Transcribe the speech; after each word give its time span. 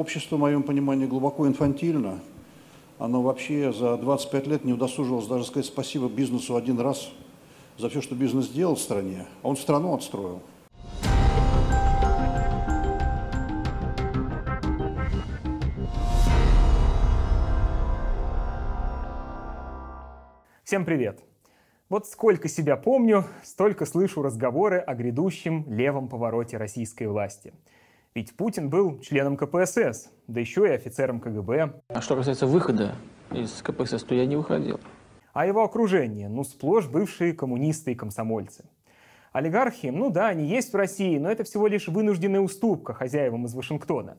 Общество, 0.00 0.36
в 0.36 0.38
моем 0.38 0.62
понимании, 0.62 1.04
глубоко 1.04 1.46
инфантильно. 1.46 2.20
Оно 2.98 3.20
вообще 3.20 3.70
за 3.70 3.98
25 3.98 4.46
лет 4.46 4.64
не 4.64 4.72
удосужилось 4.72 5.26
даже 5.26 5.44
сказать 5.44 5.66
спасибо 5.66 6.08
бизнесу 6.08 6.56
один 6.56 6.80
раз 6.80 7.10
за 7.76 7.90
все, 7.90 8.00
что 8.00 8.14
бизнес 8.14 8.46
сделал 8.46 8.76
в 8.76 8.80
стране. 8.80 9.26
А 9.42 9.48
он 9.48 9.58
страну 9.58 9.94
отстроил. 9.94 10.40
Всем 20.64 20.86
привет! 20.86 21.22
Вот 21.90 22.06
сколько 22.06 22.48
себя 22.48 22.78
помню, 22.78 23.26
столько 23.42 23.84
слышу 23.84 24.22
разговоры 24.22 24.78
о 24.78 24.94
грядущем 24.94 25.66
левом 25.68 26.08
повороте 26.08 26.56
российской 26.56 27.04
власти. 27.04 27.52
Ведь 28.14 28.36
Путин 28.36 28.70
был 28.70 28.98
членом 29.00 29.36
КПСС, 29.36 30.10
да 30.26 30.40
еще 30.40 30.66
и 30.66 30.70
офицером 30.70 31.20
КГБ. 31.20 31.82
А 31.88 32.00
что 32.00 32.16
касается 32.16 32.46
выхода 32.46 32.94
из 33.30 33.62
КПСС, 33.62 34.02
то 34.02 34.14
я 34.14 34.26
не 34.26 34.36
выходил. 34.36 34.80
А 35.32 35.46
его 35.46 35.62
окружение, 35.62 36.28
ну, 36.28 36.42
сплошь 36.42 36.88
бывшие 36.88 37.32
коммунисты 37.32 37.92
и 37.92 37.94
комсомольцы. 37.94 38.64
Олигархи, 39.32 39.86
ну 39.86 40.10
да, 40.10 40.28
они 40.28 40.46
есть 40.46 40.72
в 40.72 40.76
России, 40.76 41.18
но 41.18 41.30
это 41.30 41.44
всего 41.44 41.68
лишь 41.68 41.86
вынужденная 41.86 42.40
уступка 42.40 42.94
хозяевам 42.94 43.46
из 43.46 43.54
Вашингтона. 43.54 44.18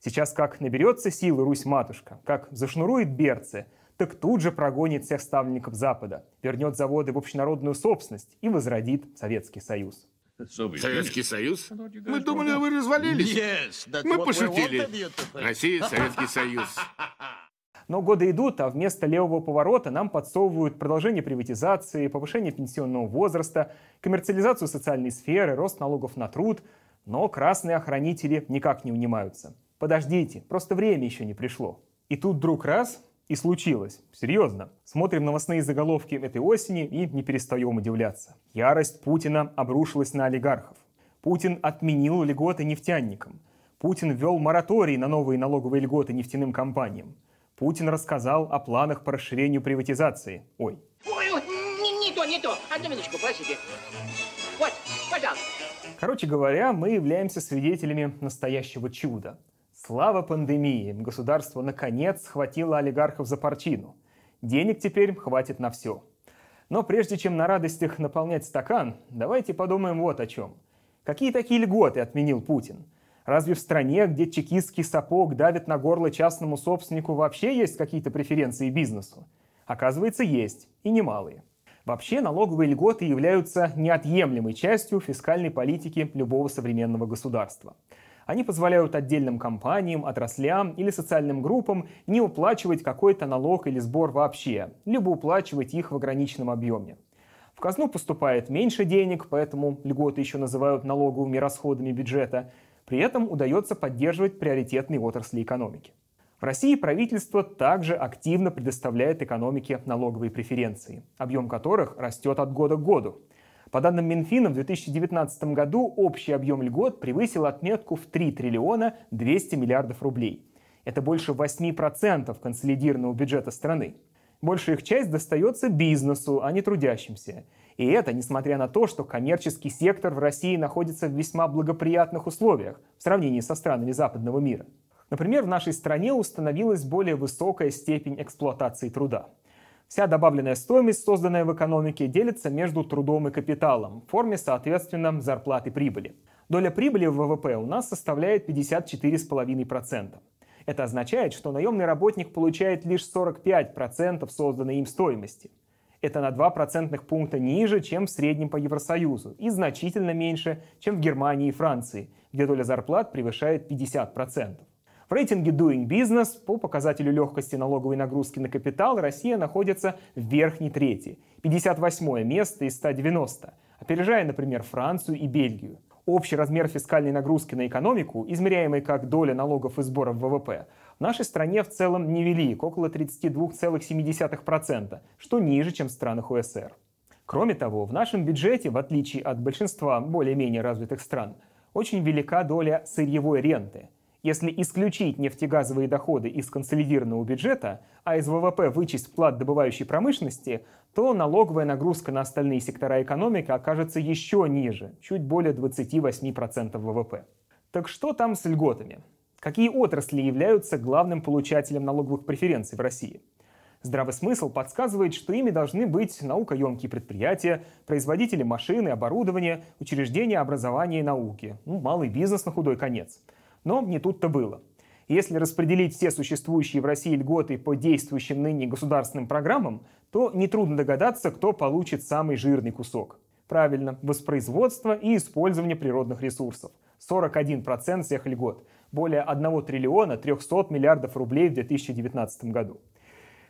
Сейчас 0.00 0.32
как 0.32 0.60
наберется 0.60 1.10
силы 1.10 1.44
Русь-матушка, 1.44 2.20
как 2.24 2.48
зашнурует 2.50 3.10
берцы– 3.10 3.66
так 3.98 4.14
тут 4.14 4.40
же 4.40 4.52
прогонит 4.52 5.04
всех 5.04 5.20
ставленников 5.20 5.74
Запада, 5.74 6.24
вернет 6.40 6.76
заводы 6.76 7.12
в 7.12 7.18
общенародную 7.18 7.74
собственность 7.74 8.38
и 8.40 8.48
возродит 8.48 9.18
Советский 9.18 9.60
Союз. 9.60 10.06
Советский 10.46 11.22
Союз? 11.22 11.68
Мы 11.70 12.20
думали, 12.20 12.52
вы 12.52 12.70
развалились. 12.70 13.86
Мы 14.04 14.24
пошутили. 14.24 14.88
Россия, 15.34 15.82
Советский 15.84 16.26
Союз. 16.26 16.68
Но 17.88 18.02
годы 18.02 18.30
идут, 18.30 18.60
а 18.60 18.68
вместо 18.68 19.06
левого 19.06 19.40
поворота 19.40 19.90
нам 19.90 20.10
подсовывают 20.10 20.78
продолжение 20.78 21.22
приватизации, 21.22 22.06
повышение 22.08 22.52
пенсионного 22.52 23.06
возраста, 23.06 23.72
коммерциализацию 24.00 24.68
социальной 24.68 25.10
сферы, 25.10 25.54
рост 25.54 25.80
налогов 25.80 26.16
на 26.16 26.28
труд. 26.28 26.62
Но 27.06 27.26
красные 27.28 27.76
охранители 27.76 28.44
никак 28.48 28.84
не 28.84 28.92
унимаются. 28.92 29.56
Подождите, 29.78 30.42
просто 30.42 30.74
время 30.74 31.06
еще 31.06 31.24
не 31.24 31.32
пришло. 31.32 31.82
И 32.10 32.16
тут 32.16 32.36
вдруг 32.36 32.66
раз 32.66 33.02
и 33.28 33.36
случилось. 33.36 34.00
Серьезно. 34.12 34.70
Смотрим 34.84 35.24
новостные 35.24 35.62
заголовки 35.62 36.14
этой 36.14 36.40
осени 36.40 36.86
и 36.86 37.06
не 37.06 37.22
перестаем 37.22 37.76
удивляться. 37.76 38.36
Ярость 38.54 39.02
Путина 39.02 39.52
обрушилась 39.56 40.14
на 40.14 40.26
олигархов. 40.26 40.76
Путин 41.20 41.58
отменил 41.62 42.22
льготы 42.22 42.64
нефтяникам. 42.64 43.40
Путин 43.78 44.10
ввел 44.12 44.38
мораторий 44.38 44.96
на 44.96 45.08
новые 45.08 45.38
налоговые 45.38 45.82
льготы 45.82 46.12
нефтяным 46.12 46.52
компаниям. 46.52 47.14
Путин 47.56 47.88
рассказал 47.88 48.44
о 48.50 48.58
планах 48.60 49.04
по 49.04 49.12
расширению 49.12 49.62
приватизации. 49.62 50.44
Ой. 50.58 50.78
Ой, 51.06 51.26
не, 51.82 52.08
не 52.08 52.14
то, 52.14 52.24
не 52.24 52.40
то. 52.40 52.54
Одну 52.74 52.88
минуточку, 52.88 53.18
простите. 53.20 53.56
Вот, 54.58 54.72
пожалуйста. 55.10 55.44
Короче 56.00 56.26
говоря, 56.26 56.72
мы 56.72 56.90
являемся 56.90 57.40
свидетелями 57.40 58.16
настоящего 58.20 58.90
чуда. 58.90 59.38
Слава 59.88 60.20
пандемии! 60.20 60.92
Государство 60.92 61.62
наконец 61.62 62.20
схватило 62.24 62.76
олигархов 62.76 63.26
за 63.26 63.38
парчину. 63.38 63.96
Денег 64.42 64.80
теперь 64.80 65.14
хватит 65.14 65.60
на 65.60 65.70
все. 65.70 66.04
Но 66.68 66.82
прежде 66.82 67.16
чем 67.16 67.38
на 67.38 67.46
радостях 67.46 67.98
наполнять 67.98 68.44
стакан, 68.44 68.96
давайте 69.08 69.54
подумаем 69.54 70.02
вот 70.02 70.20
о 70.20 70.26
чем. 70.26 70.58
Какие 71.04 71.32
такие 71.32 71.58
льготы 71.58 72.00
отменил 72.00 72.42
Путин? 72.42 72.84
Разве 73.24 73.54
в 73.54 73.58
стране, 73.58 74.06
где 74.06 74.30
чекистский 74.30 74.84
сапог 74.84 75.36
давит 75.36 75.68
на 75.68 75.78
горло 75.78 76.10
частному 76.10 76.58
собственнику, 76.58 77.14
вообще 77.14 77.56
есть 77.56 77.78
какие-то 77.78 78.10
преференции 78.10 78.68
бизнесу? 78.68 79.26
Оказывается, 79.64 80.22
есть, 80.22 80.68
и 80.82 80.90
немалые. 80.90 81.42
Вообще 81.86 82.20
налоговые 82.20 82.68
льготы 82.68 83.06
являются 83.06 83.72
неотъемлемой 83.74 84.52
частью 84.52 85.00
фискальной 85.00 85.50
политики 85.50 86.10
любого 86.12 86.48
современного 86.48 87.06
государства. 87.06 87.74
Они 88.28 88.44
позволяют 88.44 88.94
отдельным 88.94 89.38
компаниям, 89.38 90.04
отраслям 90.04 90.72
или 90.72 90.90
социальным 90.90 91.40
группам 91.40 91.88
не 92.06 92.20
уплачивать 92.20 92.82
какой-то 92.82 93.24
налог 93.24 93.66
или 93.66 93.78
сбор 93.78 94.10
вообще, 94.10 94.74
либо 94.84 95.08
уплачивать 95.08 95.72
их 95.72 95.92
в 95.92 95.96
ограниченном 95.96 96.50
объеме. 96.50 96.98
В 97.54 97.60
казну 97.60 97.88
поступает 97.88 98.50
меньше 98.50 98.84
денег, 98.84 99.28
поэтому 99.30 99.80
льготы 99.82 100.20
еще 100.20 100.36
называют 100.36 100.84
налоговыми 100.84 101.38
расходами 101.38 101.90
бюджета. 101.90 102.52
При 102.84 102.98
этом 102.98 103.32
удается 103.32 103.74
поддерживать 103.74 104.38
приоритетные 104.38 105.00
отрасли 105.00 105.42
экономики. 105.42 105.92
В 106.38 106.44
России 106.44 106.74
правительство 106.74 107.42
также 107.42 107.94
активно 107.94 108.50
предоставляет 108.50 109.22
экономике 109.22 109.80
налоговые 109.86 110.30
преференции, 110.30 111.02
объем 111.16 111.48
которых 111.48 111.96
растет 111.96 112.38
от 112.40 112.52
года 112.52 112.76
к 112.76 112.82
году. 112.82 113.22
По 113.70 113.82
данным 113.82 114.06
Минфина, 114.06 114.48
в 114.48 114.54
2019 114.54 115.44
году 115.52 115.92
общий 115.96 116.32
объем 116.32 116.62
льгот 116.62 117.00
превысил 117.00 117.44
отметку 117.44 117.96
в 117.96 118.06
3 118.06 118.32
триллиона 118.32 118.94
200 119.10 119.56
миллиардов 119.56 120.02
рублей. 120.02 120.46
Это 120.84 121.02
больше 121.02 121.32
8% 121.32 122.34
консолидированного 122.40 123.12
бюджета 123.12 123.50
страны. 123.50 123.96
Большая 124.40 124.76
их 124.76 124.82
часть 124.84 125.10
достается 125.10 125.68
бизнесу, 125.68 126.42
а 126.42 126.50
не 126.52 126.62
трудящимся. 126.62 127.44
И 127.76 127.86
это 127.86 128.12
несмотря 128.12 128.56
на 128.56 128.68
то, 128.68 128.86
что 128.86 129.04
коммерческий 129.04 129.68
сектор 129.68 130.14
в 130.14 130.18
России 130.18 130.56
находится 130.56 131.06
в 131.06 131.12
весьма 131.12 131.46
благоприятных 131.46 132.26
условиях 132.26 132.80
в 132.96 133.02
сравнении 133.02 133.40
со 133.40 133.54
странами 133.54 133.92
западного 133.92 134.38
мира. 134.38 134.64
Например, 135.10 135.42
в 135.42 135.48
нашей 135.48 135.72
стране 135.72 136.12
установилась 136.12 136.84
более 136.84 137.16
высокая 137.16 137.70
степень 137.70 138.20
эксплуатации 138.20 138.88
труда. 138.88 139.28
Вся 139.88 140.06
добавленная 140.06 140.54
стоимость, 140.54 141.02
созданная 141.02 141.46
в 141.46 141.54
экономике, 141.54 142.08
делится 142.08 142.50
между 142.50 142.84
трудом 142.84 143.28
и 143.28 143.30
капиталом 143.30 144.02
в 144.02 144.10
форме, 144.10 144.36
соответственно, 144.36 145.18
зарплаты 145.22 145.70
прибыли. 145.70 146.14
Доля 146.50 146.70
прибыли 146.70 147.06
в 147.06 147.14
ВВП 147.14 147.56
у 147.56 147.64
нас 147.64 147.88
составляет 147.88 148.46
54,5%. 148.46 150.18
Это 150.66 150.84
означает, 150.84 151.32
что 151.32 151.52
наемный 151.52 151.86
работник 151.86 152.34
получает 152.34 152.84
лишь 152.84 153.02
45% 153.02 154.28
созданной 154.28 154.76
им 154.76 154.84
стоимости. 154.84 155.50
Это 156.02 156.20
на 156.20 156.32
2 156.32 156.50
процентных 156.50 157.06
пункта 157.06 157.38
ниже, 157.38 157.80
чем 157.80 158.04
в 158.04 158.10
среднем 158.10 158.50
по 158.50 158.58
Евросоюзу, 158.58 159.36
и 159.38 159.48
значительно 159.48 160.12
меньше, 160.12 160.62
чем 160.80 160.96
в 160.96 161.00
Германии 161.00 161.48
и 161.48 161.52
Франции, 161.52 162.10
где 162.34 162.46
доля 162.46 162.62
зарплат 162.62 163.10
превышает 163.10 163.70
50%. 163.72 164.58
В 165.08 165.12
рейтинге 165.14 165.52
Doing 165.52 165.86
Business 165.86 166.38
по 166.44 166.58
показателю 166.58 167.12
легкости 167.12 167.56
налоговой 167.56 167.96
нагрузки 167.96 168.40
на 168.40 168.50
капитал 168.50 169.00
Россия 169.00 169.38
находится 169.38 169.96
в 170.14 170.20
верхней 170.20 170.68
трети, 170.68 171.18
58 171.40 172.24
место 172.24 172.66
из 172.66 172.76
190, 172.76 173.54
опережая, 173.78 174.26
например, 174.26 174.62
Францию 174.64 175.16
и 175.16 175.26
Бельгию. 175.26 175.78
Общий 176.04 176.36
размер 176.36 176.68
фискальной 176.68 177.10
нагрузки 177.10 177.54
на 177.54 177.66
экономику, 177.66 178.26
измеряемый 178.28 178.82
как 178.82 179.08
доля 179.08 179.32
налогов 179.32 179.78
и 179.78 179.82
сборов 179.82 180.16
ВВП, 180.16 180.66
в 180.98 181.00
нашей 181.00 181.24
стране 181.24 181.62
в 181.62 181.70
целом 181.70 182.12
невелик, 182.12 182.62
около 182.62 182.88
32,7%, 182.88 184.98
что 185.16 185.38
ниже, 185.38 185.72
чем 185.72 185.88
в 185.88 185.90
странах 185.90 186.30
УСР. 186.30 186.76
Кроме 187.24 187.54
того, 187.54 187.86
в 187.86 187.94
нашем 187.94 188.26
бюджете, 188.26 188.68
в 188.68 188.76
отличие 188.76 189.22
от 189.22 189.40
большинства 189.40 190.02
более-менее 190.02 190.60
развитых 190.60 191.00
стран, 191.00 191.36
очень 191.72 192.02
велика 192.02 192.44
доля 192.44 192.82
сырьевой 192.84 193.40
ренты– 193.40 193.88
если 194.22 194.52
исключить 194.56 195.18
нефтегазовые 195.18 195.86
доходы 195.86 196.28
из 196.28 196.50
консолидированного 196.50 197.24
бюджета, 197.24 197.82
а 198.04 198.16
из 198.16 198.26
ВВП 198.26 198.70
вычесть 198.70 199.08
вклад 199.08 199.38
добывающей 199.38 199.86
промышленности, 199.86 200.64
то 200.94 201.14
налоговая 201.14 201.64
нагрузка 201.64 202.10
на 202.10 202.22
остальные 202.22 202.60
сектора 202.60 203.02
экономики 203.02 203.50
окажется 203.50 204.00
еще 204.00 204.46
ниже, 204.48 204.94
чуть 205.00 205.22
более 205.22 205.52
28% 205.52 206.78
ВВП. 206.78 207.26
Так 207.70 207.86
что 207.86 208.12
там 208.12 208.34
с 208.34 208.44
льготами? 208.44 209.00
Какие 209.38 209.68
отрасли 209.68 210.20
являются 210.20 210.78
главным 210.78 211.22
получателем 211.22 211.84
налоговых 211.84 212.24
преференций 212.24 212.76
в 212.76 212.80
России? 212.80 213.22
Здравый 213.82 214.12
смысл 214.12 214.50
подсказывает, 214.50 215.14
что 215.14 215.32
ими 215.32 215.50
должны 215.50 215.86
быть 215.86 216.20
наукоемкие 216.20 216.90
предприятия, 216.90 217.62
производители 217.86 218.42
машин 218.42 218.88
и 218.88 218.90
оборудования, 218.90 219.62
учреждения 219.78 220.40
образования 220.40 220.98
и 220.98 221.04
науки, 221.04 221.56
ну, 221.64 221.78
малый 221.78 222.08
бизнес 222.08 222.44
на 222.44 222.50
худой 222.50 222.76
конец– 222.76 223.20
но 223.68 223.82
не 223.82 223.98
тут-то 223.98 224.30
было. 224.30 224.62
Если 225.08 225.36
распределить 225.36 225.94
все 225.94 226.10
существующие 226.10 226.80
в 226.80 226.86
России 226.86 227.14
льготы 227.14 227.58
по 227.58 227.74
действующим 227.74 228.42
ныне 228.42 228.66
государственным 228.66 229.28
программам, 229.28 229.82
то 230.10 230.30
нетрудно 230.32 230.74
догадаться, 230.74 231.30
кто 231.30 231.52
получит 231.52 232.02
самый 232.02 232.36
жирный 232.36 232.70
кусок. 232.70 233.20
Правильно, 233.46 233.98
воспроизводство 234.00 234.94
и 234.94 235.16
использование 235.16 235.76
природных 235.76 236.22
ресурсов. 236.22 236.72
41% 237.10 238.02
всех 238.02 238.26
льгот. 238.26 238.66
Более 238.90 239.20
1 239.20 239.62
триллиона 239.64 240.16
300 240.16 240.66
миллиардов 240.70 241.14
рублей 241.14 241.50
в 241.50 241.54
2019 241.54 242.44
году. 242.46 242.80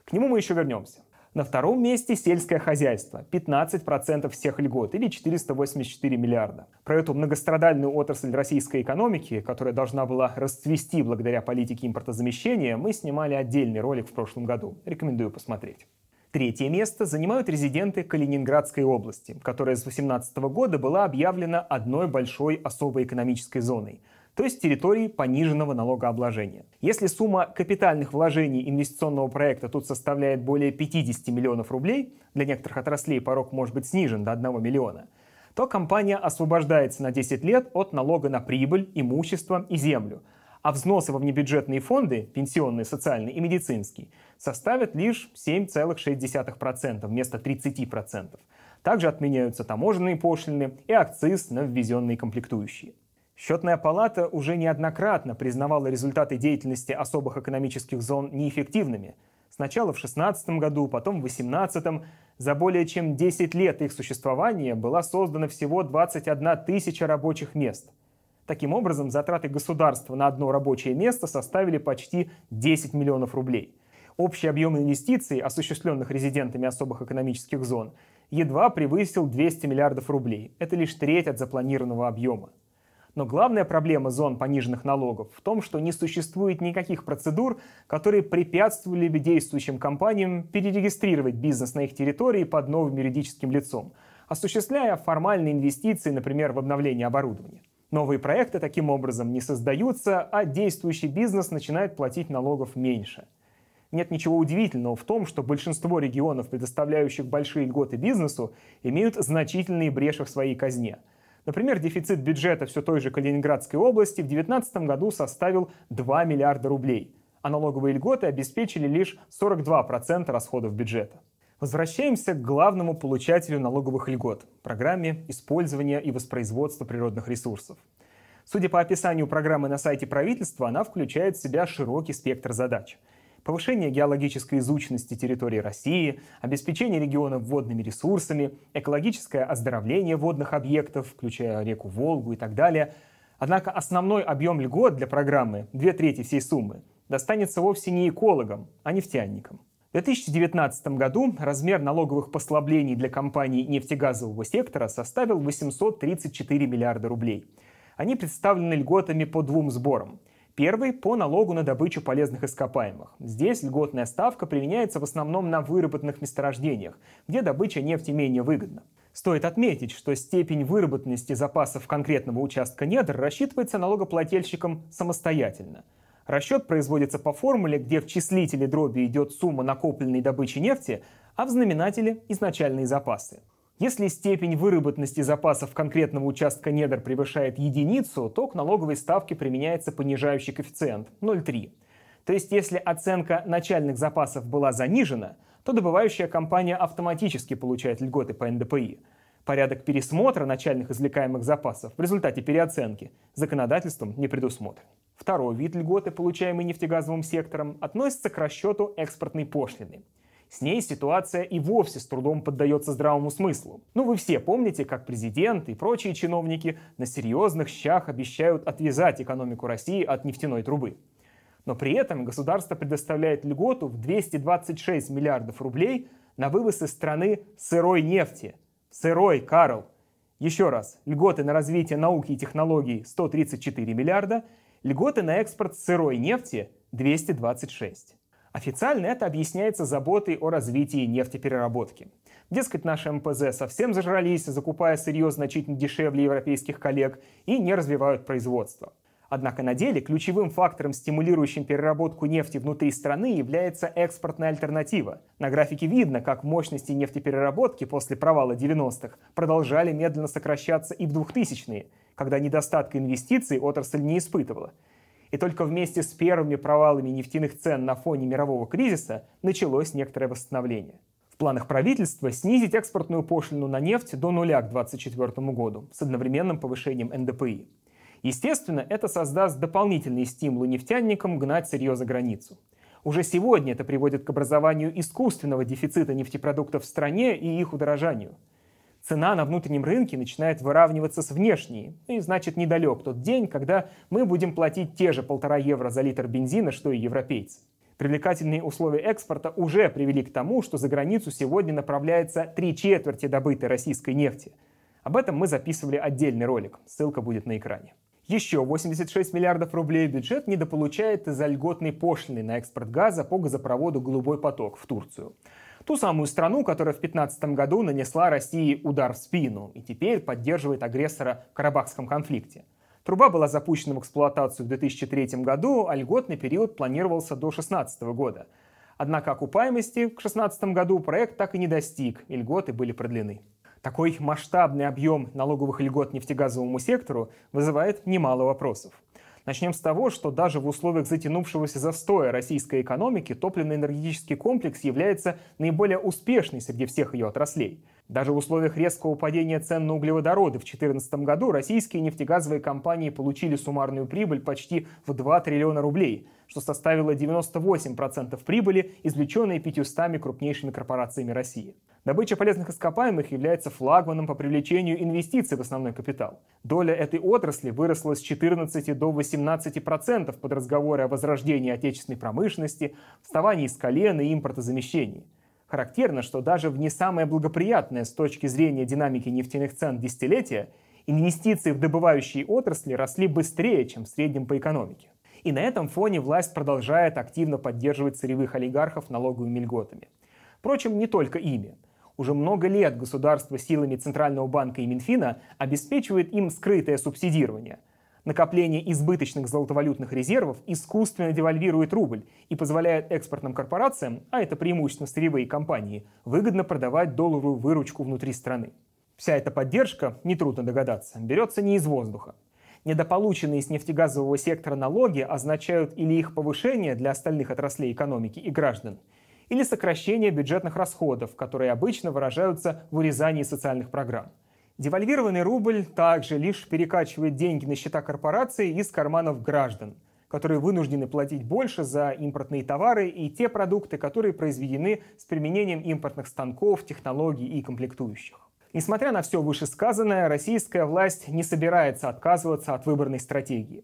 К 0.04 0.12
нему 0.12 0.26
мы 0.26 0.38
еще 0.38 0.54
вернемся. 0.54 0.98
На 1.38 1.44
втором 1.44 1.80
месте 1.80 2.16
сельское 2.16 2.58
хозяйство– 2.58 3.24
15% 3.30 4.28
всех 4.28 4.58
льгот 4.58 4.96
или 4.96 5.06
484 5.06 6.16
миллиарда. 6.16 6.66
Про 6.82 6.98
эту 6.98 7.14
многострадальную 7.14 7.94
отрасль 7.94 8.32
российской 8.32 8.82
экономики, 8.82 9.40
которая 9.40 9.72
должна 9.72 10.04
была 10.04 10.32
расцвести 10.34 11.00
благодаря 11.00 11.40
политике 11.40 11.86
импортозамещения, 11.86 12.76
мы 12.76 12.92
снимали 12.92 13.34
отдельный 13.34 13.78
ролик 13.78 14.08
в 14.08 14.14
прошлом 14.14 14.46
году. 14.46 14.78
Рекомендую 14.84 15.30
посмотреть. 15.30 15.86
Третье 16.32 16.68
место 16.68 17.04
занимают 17.04 17.48
резиденты 17.48 18.02
Калининградской 18.02 18.82
области, 18.82 19.38
которая 19.40 19.76
с 19.76 19.82
2018 19.82 20.38
года 20.38 20.76
была 20.76 21.04
объявлена 21.04 21.60
одной 21.60 22.08
большой 22.08 22.56
особой 22.56 23.04
экономической 23.04 23.60
зоной, 23.60 24.02
то 24.38 24.44
есть 24.44 24.62
территорией 24.62 25.08
пониженного 25.08 25.74
налогообложения. 25.74 26.64
Если 26.80 27.08
сумма 27.08 27.46
капитальных 27.46 28.12
вложений 28.12 28.70
инвестиционного 28.70 29.26
проекта 29.26 29.68
тут 29.68 29.88
составляет 29.88 30.44
более 30.44 30.70
50 30.70 31.26
миллионов 31.34 31.72
рублей, 31.72 32.14
для 32.34 32.44
некоторых 32.44 32.76
отраслей 32.76 33.20
порог 33.20 33.50
может 33.50 33.74
быть 33.74 33.86
снижен 33.86 34.22
до 34.22 34.30
1 34.30 34.62
миллиона, 34.62 35.08
то 35.54 35.66
компания 35.66 36.14
освобождается 36.14 37.02
на 37.02 37.10
10 37.10 37.42
лет 37.42 37.68
от 37.74 37.92
налога 37.92 38.28
на 38.28 38.38
прибыль, 38.38 38.88
имущество 38.94 39.66
и 39.68 39.76
землю– 39.76 40.22
а 40.62 40.72
взносы 40.72 41.12
во 41.12 41.18
внебюджетные 41.18 41.80
фонды, 41.80 42.22
пенсионные, 42.22 42.84
социальные 42.84 43.34
и 43.34 43.40
медицинские, 43.40 44.08
составят 44.38 44.94
лишь 44.94 45.30
7,6% 45.34 47.06
вместо 47.06 47.38
30%. 47.38 48.38
Также 48.82 49.08
отменяются 49.08 49.64
таможенные 49.64 50.16
пошлины 50.16 50.78
и 50.86 50.92
акциз 50.92 51.50
на 51.50 51.60
ввезенные 51.60 52.16
комплектующие. 52.16 52.92
Счетная 53.38 53.78
палата 53.78 54.26
уже 54.26 54.58
неоднократно 54.58 55.34
признавала 55.34 55.86
результаты 55.86 56.36
деятельности 56.36 56.92
особых 56.92 57.38
экономических 57.38 58.02
зон 58.02 58.28
неэффективными. 58.32 59.14
Сначала 59.48 59.94
в 59.94 59.96
2016 59.96 60.50
году, 60.58 60.88
потом 60.88 61.20
в 61.20 61.20
2018. 61.20 62.02
За 62.36 62.54
более 62.54 62.86
чем 62.86 63.16
10 63.16 63.54
лет 63.54 63.80
их 63.80 63.92
существования 63.92 64.74
была 64.74 65.02
создана 65.02 65.48
всего 65.48 65.82
21 65.82 66.64
тысяча 66.66 67.06
рабочих 67.06 67.54
мест– 67.54 67.90
Таким 68.48 68.72
образом, 68.72 69.10
затраты 69.10 69.48
государства 69.48 70.14
на 70.14 70.26
одно 70.26 70.50
рабочее 70.50 70.94
место 70.94 71.26
составили 71.26 71.76
почти 71.76 72.30
10 72.50 72.94
миллионов 72.94 73.34
рублей. 73.34 73.76
Общий 74.16 74.48
объем 74.48 74.78
инвестиций, 74.78 75.38
осуществленных 75.38 76.10
резидентами 76.10 76.66
особых 76.66 77.02
экономических 77.02 77.62
зон, 77.62 77.92
едва 78.30 78.70
превысил 78.70 79.26
200 79.26 79.66
миллиардов 79.66 80.08
рублей. 80.08 80.54
Это 80.58 80.76
лишь 80.76 80.94
треть 80.94 81.26
от 81.26 81.38
запланированного 81.38 82.08
объема. 82.08 82.48
Но 83.18 83.26
главная 83.26 83.64
проблема 83.64 84.10
зон 84.10 84.36
пониженных 84.36 84.84
налогов 84.84 85.26
в 85.34 85.40
том, 85.40 85.60
что 85.60 85.80
не 85.80 85.90
существует 85.90 86.60
никаких 86.60 87.04
процедур, 87.04 87.60
которые 87.88 88.22
препятствовали 88.22 89.08
бы 89.08 89.18
действующим 89.18 89.78
компаниям 89.78 90.44
перерегистрировать 90.44 91.34
бизнес 91.34 91.74
на 91.74 91.80
их 91.80 91.96
территории 91.96 92.44
под 92.44 92.68
новым 92.68 92.96
юридическим 92.96 93.50
лицом, 93.50 93.92
осуществляя 94.28 94.94
формальные 94.94 95.54
инвестиции, 95.54 96.10
например, 96.10 96.52
в 96.52 96.60
обновление 96.60 97.08
оборудования. 97.08 97.62
Новые 97.90 98.20
проекты 98.20 98.60
таким 98.60 98.88
образом 98.88 99.32
не 99.32 99.40
создаются, 99.40 100.22
а 100.22 100.44
действующий 100.44 101.08
бизнес 101.08 101.50
начинает 101.50 101.96
платить 101.96 102.30
налогов 102.30 102.76
меньше. 102.76 103.26
Нет 103.90 104.12
ничего 104.12 104.36
удивительного 104.36 104.94
в 104.94 105.02
том, 105.02 105.26
что 105.26 105.42
большинство 105.42 105.98
регионов, 105.98 106.50
предоставляющих 106.50 107.26
большие 107.26 107.66
льготы 107.66 107.96
бизнесу, 107.96 108.52
имеют 108.84 109.16
значительные 109.16 109.90
бреши 109.90 110.24
в 110.24 110.30
своей 110.30 110.54
казне. 110.54 110.98
Например, 111.48 111.78
дефицит 111.78 112.20
бюджета 112.20 112.66
все 112.66 112.82
той 112.82 113.00
же 113.00 113.10
Калининградской 113.10 113.80
области 113.80 114.20
в 114.20 114.28
2019 114.28 114.76
году 114.86 115.10
составил 115.10 115.70
2 115.88 116.24
миллиарда 116.24 116.68
рублей, 116.68 117.16
а 117.40 117.48
налоговые 117.48 117.94
льготы 117.94 118.26
обеспечили 118.26 118.86
лишь 118.86 119.18
42% 119.40 120.30
расходов 120.30 120.74
бюджета. 120.74 121.22
Возвращаемся 121.58 122.34
к 122.34 122.42
главному 122.42 122.92
получателю 122.92 123.60
налоговых 123.60 124.10
льгот– 124.10 124.44
программе 124.62 125.24
использования 125.28 126.00
и 126.00 126.10
воспроизводства 126.10 126.84
природных 126.84 127.28
ресурсов. 127.28 127.78
Судя 128.44 128.68
по 128.68 128.80
описанию 128.80 129.26
программы 129.26 129.70
на 129.70 129.78
сайте 129.78 130.06
правительства, 130.06 130.68
она 130.68 130.84
включает 130.84 131.38
в 131.38 131.42
себя 131.42 131.66
широкий 131.66 132.12
спектр 132.12 132.52
задач. 132.52 132.98
Повышение 133.48 133.88
геологической 133.88 134.58
изученности 134.58 135.14
территории 135.14 135.56
России, 135.56 136.20
обеспечение 136.42 137.00
регионов 137.00 137.44
водными 137.44 137.82
ресурсами, 137.82 138.50
экологическое 138.74 139.42
оздоровление 139.42 140.16
водных 140.16 140.52
объектов, 140.52 141.08
включая 141.08 141.64
реку 141.64 141.88
Волгу 141.88 142.34
и 142.34 142.36
так 142.36 142.54
далее. 142.54 142.92
Однако 143.38 143.70
основной 143.70 144.22
объем 144.22 144.60
льгот 144.60 144.96
для 144.96 145.06
программы, 145.06 145.66
две 145.72 145.94
трети 145.94 146.22
всей 146.24 146.42
суммы, 146.42 146.82
достанется 147.08 147.62
вовсе 147.62 147.90
не 147.90 148.10
экологам, 148.10 148.68
а 148.82 148.92
нефтяникам. 148.92 149.60
В 149.88 149.92
2019 149.92 150.88
году 150.88 151.34
размер 151.38 151.80
налоговых 151.80 152.30
послаблений 152.30 152.96
для 152.96 153.08
компаний 153.08 153.64
нефтегазового 153.64 154.44
сектора 154.44 154.88
составил 154.88 155.38
834 155.38 156.66
миллиарда 156.66 157.08
рублей. 157.08 157.46
Они 157.96 158.14
представлены 158.14 158.74
льготами 158.74 159.24
по 159.24 159.40
двум 159.40 159.70
сборам. 159.70 160.20
Первый– 160.58 160.92
по 160.92 161.14
налогу 161.14 161.54
на 161.54 161.62
добычу 161.62 162.02
полезных 162.02 162.42
ископаемых. 162.42 163.14
Здесь 163.20 163.62
льготная 163.62 164.06
ставка 164.06 164.44
применяется 164.44 164.98
в 164.98 165.04
основном 165.04 165.50
на 165.50 165.60
выработанных 165.60 166.20
месторождениях, 166.20 166.98
где 167.28 167.42
добыча 167.42 167.80
нефти 167.80 168.10
менее 168.10 168.42
выгодна. 168.42 168.82
Стоит 169.12 169.44
отметить, 169.44 169.92
что 169.92 170.16
степень 170.16 170.64
выработанности 170.64 171.32
запасов 171.34 171.86
конкретного 171.86 172.40
участка 172.40 172.86
недр 172.86 173.16
рассчитывается 173.16 173.78
налогоплательщиком 173.78 174.82
самостоятельно– 174.90 175.84
Расчет 176.26 176.66
производится 176.66 177.18
по 177.18 177.32
формуле, 177.32 177.78
где 177.78 178.02
в 178.02 178.06
числителе 178.06 178.66
дроби 178.66 179.06
идет 179.06 179.32
сумма 179.32 179.62
накопленной 179.62 180.20
добычи 180.20 180.58
нефти, 180.58 181.02
а 181.36 181.46
в 181.46 181.48
знаменателе– 181.48 182.22
изначальные 182.28 182.86
запасы. 182.86 183.40
Если 183.78 184.08
степень 184.08 184.56
выработанности 184.56 185.20
запасов 185.20 185.72
конкретного 185.72 186.24
участка 186.24 186.72
недр 186.72 187.00
превышает 187.00 187.60
единицу, 187.60 188.28
то 188.28 188.48
к 188.48 188.56
налоговой 188.56 188.96
ставке 188.96 189.36
применяется 189.36 189.92
понижающий 189.92 190.52
коэффициент– 190.52 191.08
0,3. 191.20 191.70
То 192.24 192.32
есть 192.32 192.50
если 192.50 192.76
оценка 192.76 193.44
начальных 193.46 193.96
запасов 193.96 194.44
была 194.44 194.72
занижена, 194.72 195.36
то 195.62 195.72
добывающая 195.72 196.26
компания 196.26 196.74
автоматически 196.74 197.54
получает 197.54 198.00
льготы 198.00 198.34
по 198.34 198.50
НДПИ. 198.50 198.98
Порядок 199.44 199.84
пересмотра 199.84 200.44
начальных 200.44 200.90
извлекаемых 200.90 201.44
запасов 201.44 201.92
в 201.96 202.02
результате 202.02 202.42
переоценки 202.42 203.12
законодательством 203.34 204.12
не 204.16 204.26
предусмотрен. 204.26 204.84
Второй 205.14 205.54
вид 205.54 205.76
льготы, 205.76 206.10
получаемый 206.10 206.64
нефтегазовым 206.64 207.22
сектором, 207.22 207.78
относится 207.80 208.28
к 208.28 208.38
расчету 208.38 208.92
экспортной 208.96 209.46
пошлины. 209.46 210.02
С 210.48 210.60
ней 210.60 210.80
ситуация 210.80 211.42
и 211.42 211.58
вовсе 211.60 212.00
с 212.00 212.06
трудом 212.06 212.42
поддается 212.42 212.92
здравому 212.92 213.30
смыслу. 213.30 213.82
Ну 213.94 214.04
вы 214.04 214.16
все 214.16 214.40
помните, 214.40 214.84
как 214.84 215.06
президент 215.06 215.68
и 215.68 215.74
прочие 215.74 216.14
чиновники 216.14 216.78
на 216.96 217.06
серьезных 217.06 217.68
щах 217.68 218.08
обещают 218.08 218.66
отвязать 218.66 219.20
экономику 219.20 219.66
России 219.66 220.02
от 220.02 220.24
нефтяной 220.24 220.62
трубы. 220.62 220.96
Но 221.66 221.74
при 221.74 221.92
этом 221.92 222.24
государство 222.24 222.74
предоставляет 222.74 223.44
льготу 223.44 223.88
в 223.88 224.00
226 224.00 225.10
миллиардов 225.10 225.60
рублей 225.60 226.08
на 226.36 226.48
вывоз 226.48 226.80
из 226.82 226.90
страны 226.90 227.40
сырой 227.58 228.02
нефти. 228.02 228.54
Сырой, 228.90 229.40
Карл! 229.40 229.84
Еще 230.38 230.70
раз, 230.70 230.98
льготы 231.04 231.44
на 231.44 231.52
развитие 231.52 231.98
науки 231.98 232.32
и 232.32 232.36
технологий 232.36 233.04
134 233.04 233.92
миллиарда– 233.92 234.44
Льготы 234.84 235.22
на 235.22 235.38
экспорт 235.38 235.76
сырой 235.76 236.18
нефти 236.18 236.70
226. 236.92 238.14
Официально 238.58 239.06
это 239.06 239.24
объясняется 239.24 239.84
заботой 239.84 240.36
о 240.36 240.50
развитии 240.50 241.06
нефтепереработки. 241.06 242.08
Дескать, 242.50 242.84
наши 242.84 243.12
МПЗ 243.12 243.56
совсем 243.56 243.94
зажрались, 243.94 244.46
закупая 244.46 244.96
сырье 244.96 245.30
значительно 245.30 245.76
дешевле 245.76 246.24
европейских 246.24 246.80
коллег 246.80 247.20
и 247.46 247.56
не 247.60 247.72
развивают 247.76 248.26
производство. 248.26 248.92
Однако 249.28 249.62
на 249.62 249.74
деле 249.74 250.00
ключевым 250.00 250.50
фактором, 250.50 250.92
стимулирующим 250.92 251.66
переработку 251.66 252.26
нефти 252.26 252.58
внутри 252.58 252.90
страны, 252.90 253.36
является 253.36 253.86
экспортная 253.86 254.48
альтернатива. 254.48 255.20
На 255.38 255.50
графике 255.50 255.86
видно, 255.86 256.20
как 256.20 256.42
мощности 256.42 256.90
нефтепереработки 256.90 257.84
после 257.84 258.16
провала 258.16 258.56
90-х 258.56 259.18
продолжали 259.36 259.92
медленно 259.92 260.26
сокращаться 260.26 260.94
и 260.94 261.06
в 261.06 261.16
2000-е, 261.16 261.86
когда 262.16 262.40
недостатка 262.40 262.98
инвестиций 262.98 263.60
отрасль 263.60 264.00
не 264.00 264.18
испытывала. 264.18 264.72
И 265.30 265.36
только 265.36 265.64
вместе 265.64 266.02
с 266.02 266.08
первыми 266.08 266.56
провалами 266.56 267.10
нефтяных 267.10 267.58
цен 267.58 267.84
на 267.84 267.94
фоне 267.94 268.26
мирового 268.26 268.66
кризиса 268.66 269.24
началось 269.42 269.94
некоторое 269.94 270.28
восстановление. 270.28 271.00
В 271.30 271.36
планах 271.36 271.68
правительства 271.68 272.32
снизить 272.32 272.74
экспортную 272.74 273.22
пошлину 273.22 273.68
на 273.68 273.78
нефть 273.78 274.18
до 274.18 274.30
нуля 274.30 274.60
к 274.62 274.70
2024 274.70 275.46
году 275.52 275.88
с 275.92 276.02
одновременным 276.02 276.58
повышением 276.58 277.12
НДПИ. 277.14 277.68
Естественно, 278.22 278.84
это 278.88 279.06
создаст 279.06 279.60
дополнительные 279.60 280.24
стимулы 280.24 280.66
нефтяникам 280.66 281.38
гнать 281.38 281.68
сырье 281.68 281.94
за 281.94 282.04
границу. 282.04 282.58
Уже 283.04 283.22
сегодня 283.22 283.72
это 283.72 283.84
приводит 283.84 284.24
к 284.24 284.30
образованию 284.30 284.98
искусственного 284.98 285.64
дефицита 285.64 286.14
нефтепродуктов 286.14 286.82
в 286.82 286.86
стране 286.86 287.36
и 287.36 287.60
их 287.60 287.72
удорожанию. 287.72 288.34
Цена 289.08 289.34
на 289.34 289.46
внутреннем 289.46 289.84
рынке 289.84 290.18
начинает 290.18 290.60
выравниваться 290.60 291.22
с 291.22 291.30
внешней, 291.30 291.96
и 292.08 292.20
значит 292.20 292.58
недалек 292.58 293.02
тот 293.02 293.22
день, 293.22 293.46
когда 293.46 293.88
мы 294.10 294.26
будем 294.26 294.54
платить 294.54 294.96
те 294.96 295.12
же 295.12 295.22
полтора 295.22 295.56
евро 295.56 295.88
за 295.88 296.02
литр 296.02 296.26
бензина, 296.26 296.72
что 296.72 296.92
и 296.92 296.98
европейцы. 296.98 297.60
Привлекательные 297.96 298.62
условия 298.62 298.98
экспорта 298.98 299.48
уже 299.56 299.88
привели 299.88 300.22
к 300.22 300.30
тому, 300.30 300.60
что 300.60 300.76
за 300.76 300.90
границу 300.90 301.30
сегодня 301.30 301.72
направляется 301.72 302.52
три 302.54 302.76
четверти 302.76 303.24
добытой 303.24 303.70
российской 303.70 304.12
нефти. 304.12 304.52
Об 305.04 305.16
этом 305.16 305.38
мы 305.38 305.46
записывали 305.46 305.96
отдельный 305.96 306.44
ролик, 306.44 306.78
ссылка 306.84 307.22
будет 307.22 307.46
на 307.46 307.56
экране. 307.56 307.94
Еще 308.26 308.62
86 308.62 309.32
миллиардов 309.32 309.72
рублей 309.72 310.06
бюджет 310.06 310.46
недополучает 310.46 311.28
из-за 311.28 311.46
льготной 311.46 311.94
пошлины 311.94 312.42
на 312.42 312.58
экспорт 312.58 312.90
газа 312.90 313.24
по 313.24 313.38
газопроводу 313.38 314.02
«Голубой 314.02 314.38
поток» 314.38 314.76
в 314.76 314.84
Турцию. 314.84 315.32
Ту 315.88 315.96
самую 315.96 316.26
страну, 316.26 316.64
которая 316.64 316.92
в 316.92 317.00
2015 317.00 317.44
году 317.54 317.82
нанесла 317.82 318.28
России 318.28 318.78
удар 318.84 319.14
в 319.14 319.16
спину 319.16 319.70
и 319.72 319.80
теперь 319.80 320.20
поддерживает 320.20 320.82
агрессора 320.82 321.46
в 321.50 321.54
Карабахском 321.54 322.06
конфликте. 322.06 322.66
Труба 323.04 323.30
была 323.30 323.48
запущена 323.48 323.94
в 323.94 323.98
эксплуатацию 323.98 324.66
в 324.66 324.68
2003 324.68 325.42
году, 325.42 325.86
а 325.88 325.96
льготный 325.96 326.36
период 326.36 326.76
планировался 326.76 327.36
до 327.36 327.48
2016 327.48 328.02
года. 328.02 328.48
Однако 328.98 329.32
окупаемости 329.32 330.00
в 330.00 330.20
2016 330.20 330.62
году 330.74 330.98
проект 330.98 331.38
так 331.38 331.54
и 331.54 331.58
не 331.58 331.66
достиг, 331.66 332.22
и 332.28 332.36
льготы 332.36 332.74
были 332.74 332.92
продлены. 332.92 333.40
Такой 333.80 334.14
масштабный 334.18 334.86
объем 334.86 335.30
налоговых 335.32 335.80
льгот 335.80 336.12
нефтегазовому 336.12 336.78
сектору 336.80 337.30
вызывает 337.52 338.04
немало 338.06 338.42
вопросов. 338.42 338.92
Начнем 339.48 339.72
с 339.72 339.80
того, 339.80 340.10
что 340.10 340.30
даже 340.30 340.60
в 340.60 340.66
условиях 340.68 341.06
затянувшегося 341.06 341.78
застоя 341.78 342.30
российской 342.32 342.82
экономики 342.82 343.34
топливно-энергетический 343.34 344.36
комплекс 344.36 344.84
является 344.84 345.38
наиболее 345.56 345.96
успешной 345.96 346.60
среди 346.60 346.84
всех 346.84 347.14
ее 347.14 347.28
отраслей. 347.28 347.82
Даже 348.08 348.32
в 348.32 348.36
условиях 348.36 348.76
резкого 348.76 349.14
падения 349.14 349.58
цен 349.58 349.86
на 349.86 349.94
углеводороды 349.94 350.58
в 350.58 350.64
2014 350.64 351.14
году 351.24 351.50
российские 351.50 352.02
нефтегазовые 352.02 352.60
компании 352.60 353.08
получили 353.08 353.56
суммарную 353.56 354.06
прибыль 354.06 354.40
почти 354.40 354.86
в 355.06 355.14
2 355.14 355.40
триллиона 355.40 355.80
рублей, 355.80 356.28
что 356.46 356.60
составило 356.60 357.14
98% 357.14 358.38
прибыли, 358.44 358.96
извлеченной 359.02 359.60
500 359.60 360.20
крупнейшими 360.20 360.72
корпорациями 360.72 361.30
России. 361.30 361.74
Добыча 362.08 362.36
полезных 362.36 362.70
ископаемых 362.70 363.32
является 363.32 363.68
флагманом 363.68 364.26
по 364.26 364.34
привлечению 364.34 364.98
инвестиций 365.02 365.58
в 365.58 365.60
основной 365.60 365.92
капитал. 365.92 366.40
Доля 366.64 366.94
этой 366.94 367.20
отрасли 367.20 367.68
выросла 367.68 368.14
с 368.14 368.20
14 368.20 368.98
до 368.98 369.10
18% 369.10 370.32
под 370.32 370.52
разговоры 370.54 371.02
о 371.02 371.08
возрождении 371.08 371.70
отечественной 371.70 372.16
промышленности, 372.16 372.96
вставании 373.20 373.66
с 373.66 373.76
колена 373.76 374.22
и 374.22 374.32
импортозамещении. 374.32 375.26
Характерно, 375.66 376.22
что 376.22 376.40
даже 376.40 376.70
в 376.70 376.78
не 376.78 376.88
самое 376.88 377.26
благоприятное 377.26 378.04
с 378.04 378.12
точки 378.14 378.46
зрения 378.46 378.86
динамики 378.86 379.28
нефтяных 379.28 379.76
цен 379.76 379.98
десятилетия 379.98 380.70
инвестиции 381.06 381.72
в 381.72 381.78
добывающие 381.78 382.46
отрасли 382.46 382.94
росли 382.94 383.26
быстрее, 383.26 383.84
чем 383.84 384.06
в 384.06 384.08
среднем 384.08 384.46
по 384.46 384.56
экономике. 384.56 385.10
И 385.44 385.52
на 385.52 385.58
этом 385.58 385.88
фоне 385.88 386.22
власть 386.22 386.54
продолжает 386.54 387.18
активно 387.18 387.58
поддерживать 387.58 388.16
сырьевых 388.16 388.54
олигархов 388.54 389.10
налоговыми 389.10 389.58
льготами. 389.58 390.08
Впрочем, 390.58 390.98
не 390.98 391.06
только 391.06 391.38
ими. 391.38 391.76
Уже 392.18 392.34
много 392.34 392.66
лет 392.66 392.98
государство 392.98 393.56
силами 393.58 393.94
Центрального 393.94 394.48
банка 394.48 394.82
и 394.82 394.86
Минфина 394.86 395.40
обеспечивает 395.56 396.34
им 396.34 396.50
скрытое 396.50 396.98
субсидирование. 396.98 397.78
Накопление 398.24 398.90
избыточных 398.90 399.46
золотовалютных 399.46 400.12
резервов 400.12 400.58
искусственно 400.66 401.32
девальвирует 401.32 401.92
рубль 401.92 402.24
и 402.48 402.56
позволяет 402.56 403.12
экспортным 403.12 403.54
корпорациям, 403.54 404.24
а 404.30 404.42
это 404.42 404.56
преимущественно 404.56 405.06
сырьевые 405.06 405.46
компании, 405.46 406.06
выгодно 406.24 406.64
продавать 406.64 407.14
долларовую 407.14 407.54
выручку 407.54 408.02
внутри 408.02 408.32
страны. 408.32 408.72
Вся 409.16 409.36
эта 409.36 409.52
поддержка, 409.52 410.18
нетрудно 410.24 410.64
догадаться, 410.64 411.20
берется 411.20 411.62
не 411.62 411.76
из 411.76 411.86
воздуха. 411.86 412.34
Недополученные 412.84 413.62
с 413.62 413.70
нефтегазового 413.70 414.36
сектора 414.38 414.74
налоги 414.74 415.20
означают 415.20 415.92
или 415.96 416.14
их 416.14 416.34
повышение 416.34 416.96
для 416.96 417.12
остальных 417.12 417.52
отраслей 417.52 417.92
экономики 417.92 418.40
и 418.40 418.50
граждан, 418.50 418.98
или 419.48 419.62
сокращение 419.62 420.30
бюджетных 420.30 420.76
расходов, 420.76 421.34
которые 421.36 421.72
обычно 421.72 422.10
выражаются 422.10 422.86
в 422.90 422.96
урезании 422.96 423.42
социальных 423.42 423.90
программ. 423.90 424.30
Девальвированный 424.78 425.42
рубль 425.42 425.84
также 425.84 426.38
лишь 426.38 426.68
перекачивает 426.68 427.34
деньги 427.34 427.66
на 427.66 427.74
счета 427.74 428.00
корпораций 428.00 428.70
из 428.70 428.90
карманов 428.90 429.42
граждан, 429.42 429.96
которые 430.28 430.60
вынуждены 430.60 431.08
платить 431.08 431.42
больше 431.42 431.82
за 431.82 432.10
импортные 432.10 432.62
товары 432.62 433.08
и 433.08 433.28
те 433.30 433.48
продукты, 433.48 433.96
которые 433.98 434.32
произведены 434.34 435.02
с 435.16 435.24
применением 435.24 435.80
импортных 435.80 436.28
станков, 436.28 436.84
технологий 436.84 437.46
и 437.46 437.62
комплектующих. 437.62 438.38
Несмотря 438.74 439.12
на 439.12 439.22
все 439.22 439.42
вышесказанное, 439.42 440.28
российская 440.28 440.84
власть 440.84 441.26
не 441.26 441.42
собирается 441.42 442.08
отказываться 442.08 442.74
от 442.74 442.84
выбранной 442.84 443.18
стратегии. 443.18 443.82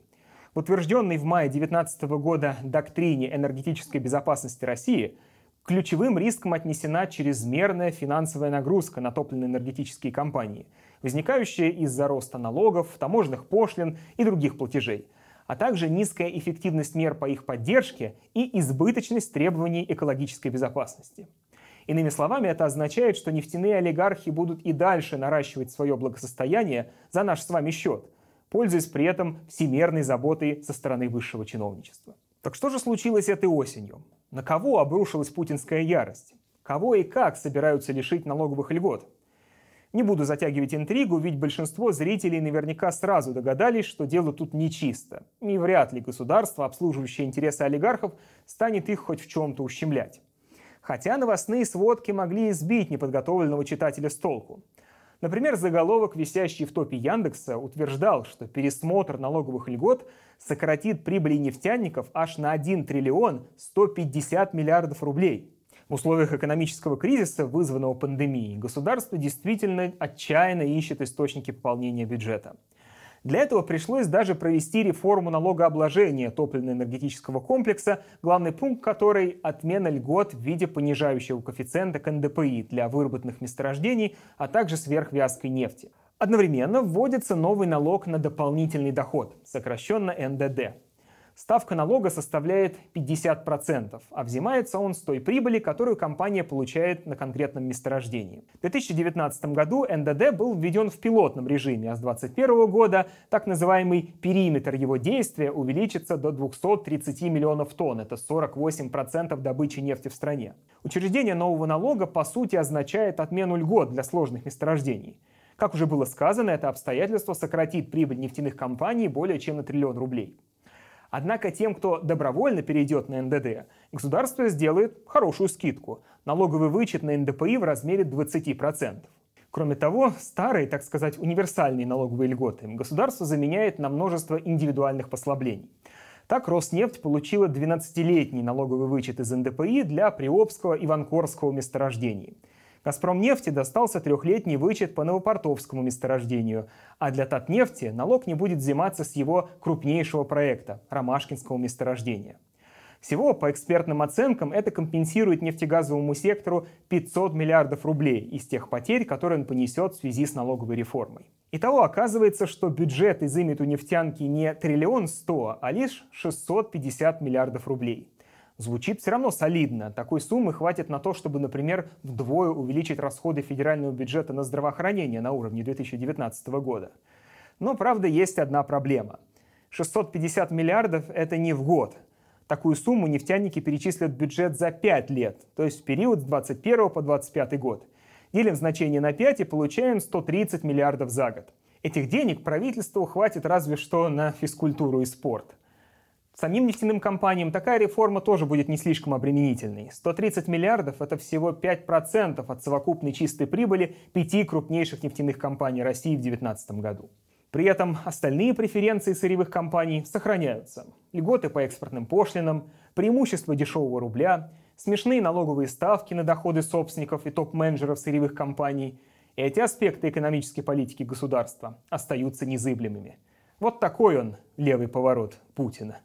В 0.54 0.58
утвержденной 0.60 1.16
в 1.16 1.24
мае 1.24 1.48
2019 1.48 2.02
года 2.02 2.56
доктрине 2.62 3.34
энергетической 3.34 3.98
безопасности 3.98 4.64
России 4.64 5.16
ключевым 5.64 6.18
риском 6.18 6.52
отнесена 6.52 7.06
чрезмерная 7.06 7.90
финансовая 7.90 8.50
нагрузка 8.50 9.00
на 9.00 9.10
топливно-энергетические 9.10 10.12
компании, 10.12 10.66
возникающая 11.02 11.70
из-за 11.70 12.06
роста 12.06 12.38
налогов, 12.38 12.88
таможенных 12.98 13.46
пошлин 13.48 13.98
и 14.16 14.24
других 14.24 14.58
платежей, 14.58 15.08
а 15.46 15.56
также 15.56 15.88
низкая 15.88 16.28
эффективность 16.28 16.94
мер 16.94 17.14
по 17.14 17.28
их 17.28 17.46
поддержке 17.46 18.14
и 18.34 18.58
избыточность 18.58 19.32
требований 19.32 19.84
экологической 19.88 20.48
безопасности. 20.48 21.28
Иными 21.86 22.08
словами, 22.08 22.48
это 22.48 22.64
означает, 22.64 23.16
что 23.16 23.30
нефтяные 23.30 23.76
олигархи 23.76 24.30
будут 24.30 24.62
и 24.62 24.72
дальше 24.72 25.18
наращивать 25.18 25.70
свое 25.70 25.96
благосостояние 25.96 26.92
за 27.10 27.24
наш 27.24 27.42
с 27.42 27.48
вами 27.50 27.70
счет, 27.70 28.04
пользуясь 28.48 28.86
при 28.86 29.04
этом 29.04 29.40
всемерной 29.48 30.02
заботой 30.02 30.62
со 30.62 30.72
стороны 30.72 31.08
высшего 31.08 31.44
чиновничества. 31.44 32.14
Так 32.40 32.54
что 32.54 32.70
же 32.70 32.78
случилось 32.78 33.28
этой 33.28 33.46
осенью? 33.46 34.02
На 34.34 34.42
кого 34.42 34.80
обрушилась 34.80 35.28
путинская 35.28 35.82
ярость? 35.82 36.34
Кого 36.64 36.96
и 36.96 37.04
как 37.04 37.36
собираются 37.36 37.92
лишить 37.92 38.26
налоговых 38.26 38.72
льгот? 38.72 39.08
Не 39.92 40.02
буду 40.02 40.24
затягивать 40.24 40.74
интригу, 40.74 41.18
ведь 41.18 41.38
большинство 41.38 41.92
зрителей 41.92 42.40
наверняка 42.40 42.90
сразу 42.90 43.32
догадались, 43.32 43.84
что 43.84 44.06
дело 44.06 44.32
тут 44.32 44.52
нечисто. 44.52 45.22
И 45.40 45.56
вряд 45.56 45.92
ли 45.92 46.00
государство, 46.00 46.64
обслуживающее 46.64 47.24
интересы 47.24 47.62
олигархов, 47.62 48.10
станет 48.44 48.88
их 48.88 49.02
хоть 49.02 49.20
в 49.20 49.28
чем-то 49.28 49.62
ущемлять. 49.62 50.20
Хотя 50.80 51.16
новостные 51.16 51.64
сводки 51.64 52.10
могли 52.10 52.50
избить 52.50 52.90
неподготовленного 52.90 53.64
читателя 53.64 54.10
с 54.10 54.16
толку. 54.16 54.64
Например, 55.20 55.56
заголовок, 55.56 56.16
висящий 56.16 56.64
в 56.64 56.72
топе 56.72 56.96
Яндекса, 56.96 57.56
утверждал, 57.56 58.24
что 58.24 58.46
пересмотр 58.46 59.18
налоговых 59.18 59.68
льгот 59.68 60.08
сократит 60.38 61.04
прибыли 61.04 61.36
нефтяников 61.36 62.08
аж 62.14 62.38
на 62.38 62.52
1 62.52 62.84
триллион 62.84 63.46
150 63.56 64.54
миллиардов 64.54 65.02
рублей. 65.02 65.50
В 65.88 65.94
условиях 65.94 66.32
экономического 66.32 66.96
кризиса, 66.96 67.46
вызванного 67.46 67.94
пандемией, 67.94 68.56
государство 68.56 69.18
действительно 69.18 69.92
отчаянно 69.98 70.62
ищет 70.62 71.02
источники 71.02 71.50
пополнения 71.50 72.06
бюджета. 72.06 72.56
Для 73.24 73.40
этого 73.40 73.62
пришлось 73.62 74.06
даже 74.06 74.34
провести 74.34 74.82
реформу 74.82 75.30
налогообложения 75.30 76.30
топливно-энергетического 76.30 77.40
комплекса, 77.40 78.02
главный 78.20 78.52
пункт 78.52 78.84
которой– 78.84 79.38
отмена 79.42 79.88
льгот 79.88 80.34
в 80.34 80.40
виде 80.40 80.66
понижающего 80.66 81.40
коэффициента 81.40 82.00
к 82.00 82.10
НДПИ 82.12 82.64
для 82.64 82.90
выработанных 82.90 83.40
месторождений, 83.40 84.14
а 84.36 84.46
также 84.46 84.76
сверхвязкой 84.76 85.48
нефти. 85.48 85.90
Одновременно 86.18 86.82
вводится 86.82 87.34
новый 87.34 87.66
налог 87.66 88.06
на 88.06 88.18
дополнительный 88.18 88.92
доход, 88.92 89.34
сокращенно 89.42 90.12
НДД. 90.12 90.74
Ставка 91.36 91.74
налога 91.74 92.10
составляет 92.10 92.76
50%, 92.94 94.00
а 94.08 94.22
взимается 94.22 94.78
он 94.78 94.94
с 94.94 95.02
той 95.02 95.18
прибыли, 95.18 95.58
которую 95.58 95.96
компания 95.96 96.44
получает 96.44 97.06
на 97.06 97.16
конкретном 97.16 97.64
месторождении. 97.64 98.44
В 98.54 98.60
2019 98.60 99.46
году 99.46 99.84
НДД 99.84 100.32
был 100.32 100.54
введен 100.54 100.90
в 100.90 100.98
пилотном 101.00 101.48
режиме, 101.48 101.90
а 101.90 101.96
с 101.96 102.00
2021 102.00 102.70
года 102.70 103.08
так 103.30 103.48
называемый 103.48 104.14
периметр 104.22 104.76
его 104.76 104.96
действия 104.96 105.50
увеличится 105.50 106.16
до 106.16 106.30
230 106.30 107.22
миллионов 107.22 107.74
тонн, 107.74 108.00
это 108.00 108.14
48% 108.14 109.36
добычи 109.36 109.80
нефти 109.80 110.06
в 110.06 110.14
стране. 110.14 110.54
Учреждение 110.84 111.34
нового 111.34 111.66
налога 111.66 112.06
по 112.06 112.24
сути 112.24 112.54
означает 112.54 113.18
отмену 113.18 113.56
льгот 113.56 113.92
для 113.92 114.04
сложных 114.04 114.44
месторождений. 114.44 115.16
Как 115.56 115.74
уже 115.74 115.86
было 115.86 116.04
сказано, 116.04 116.50
это 116.50 116.68
обстоятельство 116.68 117.32
сократит 117.32 117.90
прибыль 117.90 118.20
нефтяных 118.20 118.54
компаний 118.54 119.08
более 119.08 119.40
чем 119.40 119.56
на 119.56 119.64
триллион 119.64 119.98
рублей. 119.98 120.38
Однако 121.16 121.52
тем, 121.52 121.76
кто 121.76 122.00
добровольно 122.00 122.62
перейдет 122.62 123.08
на 123.08 123.22
НДД, 123.22 123.68
государство 123.92 124.48
сделает 124.48 124.98
хорошую 125.06 125.48
скидку– 125.48 126.02
налоговый 126.24 126.70
вычет 126.70 127.04
на 127.04 127.16
НДПИ 127.16 127.56
в 127.56 127.62
размере 127.62 128.02
20%. 128.02 128.96
Кроме 129.52 129.76
того, 129.76 130.12
старые, 130.18 130.66
так 130.66 130.82
сказать, 130.82 131.16
универсальные 131.16 131.86
налоговые 131.86 132.30
льготы 132.30 132.66
государство 132.66 133.26
заменяет 133.26 133.78
на 133.78 133.88
множество 133.90 134.40
индивидуальных 134.44 135.08
послаблений. 135.08 135.70
Так 136.26 136.48
Роснефть 136.48 137.00
получила 137.00 137.46
12-летний 137.46 138.42
налоговый 138.42 138.88
вычет 138.88 139.20
из 139.20 139.30
НДПИ 139.30 139.84
для 139.84 140.10
Приобского 140.10 140.74
и 140.74 140.84
Ванкорского 140.84 141.52
месторождений– 141.52 142.36
«Газпромнефти» 142.84 143.48
достался 143.48 143.98
трехлетний 144.00 144.56
вычет 144.56 144.94
по 144.94 145.04
Новопортовскому 145.04 145.82
месторождению, 145.82 146.68
а 146.98 147.10
для 147.10 147.24
Татнефти 147.24 147.86
налог 147.86 148.26
не 148.26 148.34
будет 148.34 148.58
взиматься 148.58 149.04
с 149.04 149.16
его 149.16 149.48
крупнейшего 149.60 150.24
проекта– 150.24 150.82
Ромашкинского 150.90 151.56
месторождения. 151.56 152.36
Всего, 153.00 153.34
по 153.34 153.50
экспертным 153.50 154.00
оценкам, 154.00 154.52
это 154.52 154.70
компенсирует 154.70 155.42
нефтегазовому 155.42 156.14
сектору 156.14 156.66
500 156.88 157.34
миллиардов 157.34 157.84
рублей 157.84 158.20
из 158.20 158.46
тех 158.46 158.70
потерь, 158.70 159.04
которые 159.04 159.40
он 159.40 159.46
понесет 159.46 159.94
в 159.94 159.98
связи 159.98 160.24
с 160.24 160.34
налоговой 160.34 160.76
реформой. 160.76 161.26
Итого 161.52 161.82
оказывается, 161.82 162.46
что 162.46 162.68
бюджет 162.68 163.22
изымет 163.22 163.60
у 163.60 163.64
нефтянки 163.64 164.22
не 164.22 164.54
триллион 164.54 165.08
сто, 165.08 165.58
а 165.60 165.70
лишь 165.70 166.06
650 166.12 167.20
миллиардов 167.20 167.68
рублей. 167.68 168.10
Звучит 168.56 169.00
все 169.00 169.10
равно 169.10 169.30
солидно. 169.30 169.90
Такой 169.90 170.20
суммы 170.20 170.52
хватит 170.52 170.88
на 170.88 170.98
то, 170.98 171.12
чтобы, 171.12 171.40
например, 171.40 171.90
вдвое 172.02 172.50
увеличить 172.50 172.98
расходы 172.98 173.42
федерального 173.42 173.92
бюджета 173.92 174.32
на 174.32 174.44
здравоохранение 174.44 175.20
на 175.20 175.32
уровне 175.32 175.64
2019 175.64 176.46
года. 176.48 176.92
Но, 177.58 177.74
правда, 177.74 178.06
есть 178.06 178.38
одна 178.38 178.62
проблема. 178.62 179.18
650 179.70 180.50
миллиардов– 180.50 181.10
это 181.14 181.36
не 181.36 181.52
в 181.52 181.62
год– 181.62 181.96
Такую 182.46 182.76
сумму 182.76 183.06
нефтяники 183.06 183.58
перечислят 183.60 184.10
в 184.10 184.16
бюджет 184.16 184.58
за 184.58 184.70
5 184.70 185.10
лет, 185.10 185.46
то 185.56 185.64
есть 185.64 185.80
в 185.80 185.84
период 185.84 186.20
с 186.20 186.24
21 186.24 186.90
по 186.90 187.00
25 187.00 187.58
год. 187.58 187.88
Делим 188.34 188.54
значение 188.54 189.00
на 189.00 189.14
5 189.14 189.40
и 189.40 189.44
получаем 189.44 189.98
130 189.98 190.62
миллиардов 190.62 191.08
за 191.08 191.30
год. 191.30 191.54
Этих 191.82 192.08
денег 192.08 192.44
правительству 192.44 193.06
хватит 193.06 193.46
разве 193.46 193.76
что 193.76 194.08
на 194.10 194.32
физкультуру 194.32 195.00
и 195.00 195.06
спорт. 195.06 195.56
Самим 196.34 196.66
нефтяным 196.66 196.98
компаниям 196.98 197.52
такая 197.52 197.78
реформа 197.78 198.20
тоже 198.20 198.44
будет 198.44 198.68
не 198.68 198.76
слишком 198.76 199.14
обременительной. 199.14 199.90
130 199.92 200.48
миллиардов– 200.48 200.96
это 201.00 201.16
всего 201.16 201.52
5% 201.52 202.44
от 202.46 202.62
совокупной 202.62 203.12
чистой 203.12 203.46
прибыли 203.46 203.96
пяти 204.12 204.42
крупнейших 204.42 205.04
нефтяных 205.04 205.38
компаний 205.38 205.84
России 205.84 206.16
в 206.16 206.20
2019 206.20 206.70
году. 206.80 207.10
При 207.52 207.66
этом 207.66 207.98
остальные 208.04 208.52
преференции 208.54 209.12
сырьевых 209.12 209.48
компаний 209.48 210.04
сохраняются. 210.04 210.86
Льготы 211.12 211.50
по 211.50 211.60
экспортным 211.60 212.04
пошлинам, 212.04 212.68
преимущество 212.94 213.54
дешевого 213.54 214.00
рубля, 214.00 214.50
смешные 214.74 215.22
налоговые 215.22 215.68
ставки 215.68 216.14
на 216.14 216.24
доходы 216.24 216.62
собственников 216.62 217.28
и 217.28 217.30
топ-менеджеров 217.30 218.00
сырьевых 218.00 218.34
компаний. 218.34 218.98
Эти 219.36 219.60
аспекты 219.60 220.08
экономической 220.08 220.62
политики 220.62 221.04
государства 221.04 221.78
остаются 221.90 222.44
незыблемыми. 222.44 223.18
Вот 223.60 223.78
такой 223.78 224.18
он 224.18 224.36
левый 224.56 224.88
поворот 224.88 225.38
Путина. 225.54 226.00